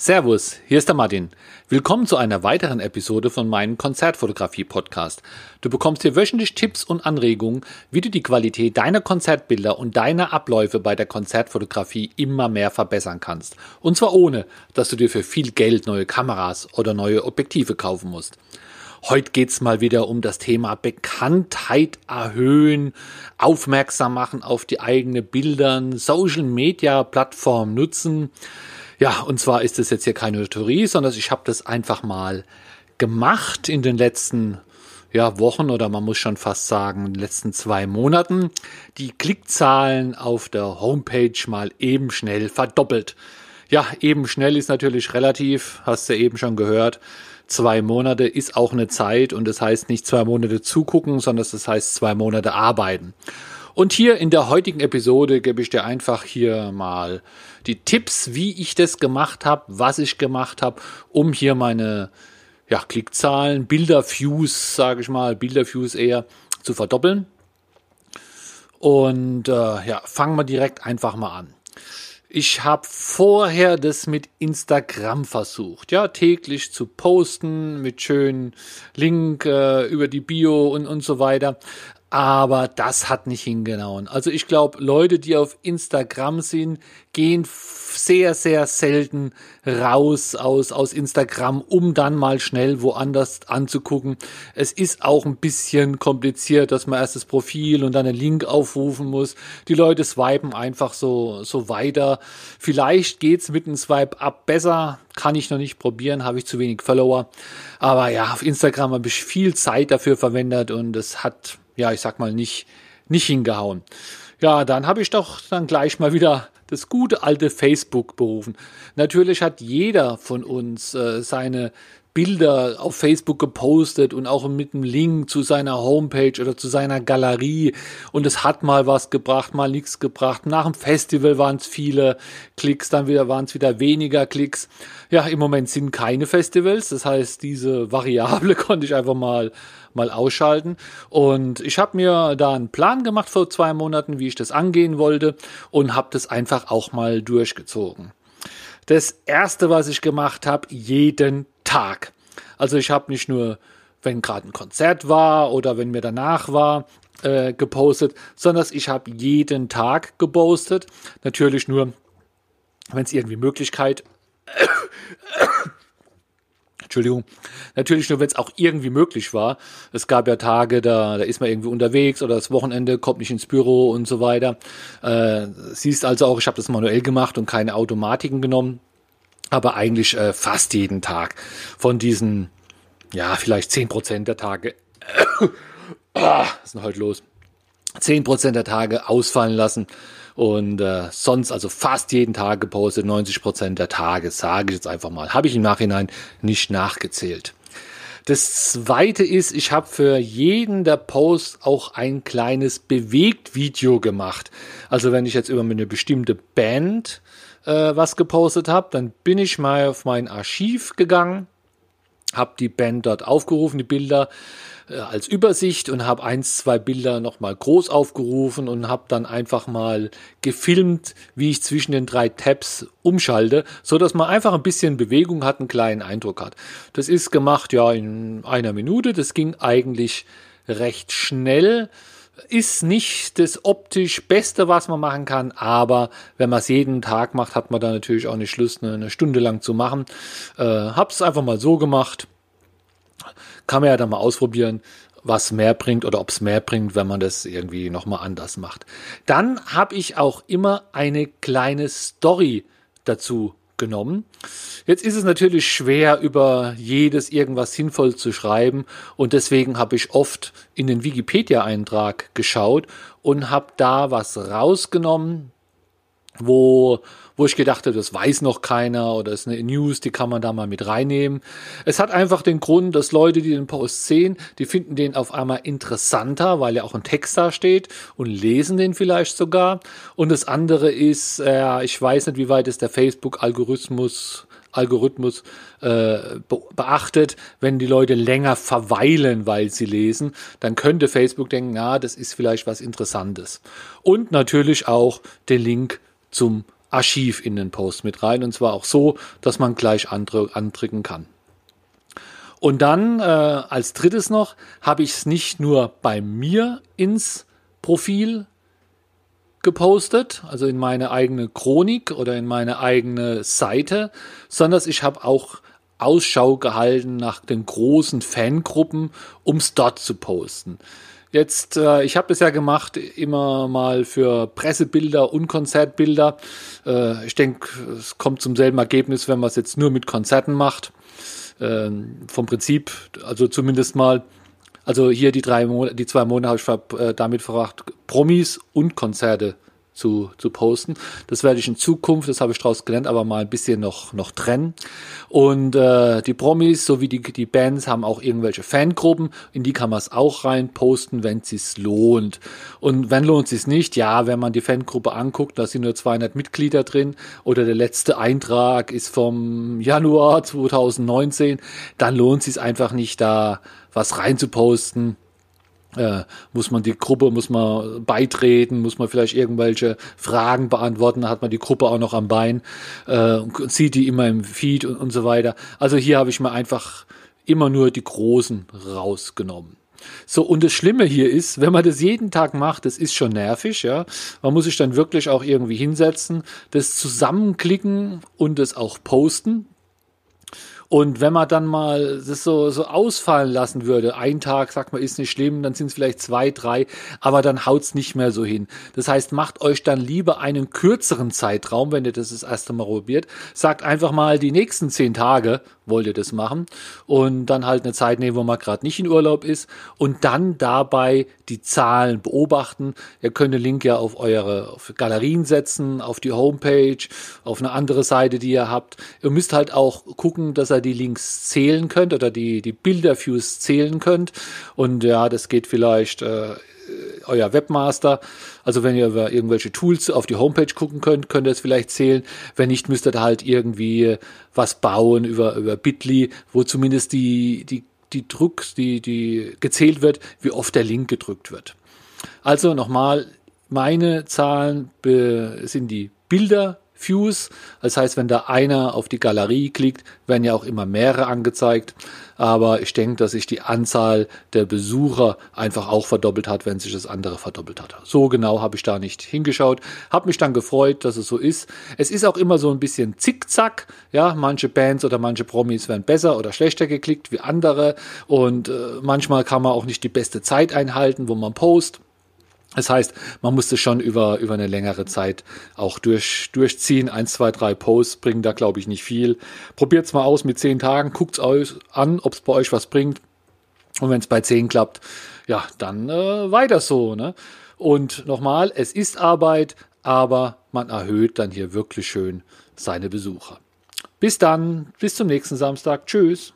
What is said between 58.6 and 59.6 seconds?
ich das gemacht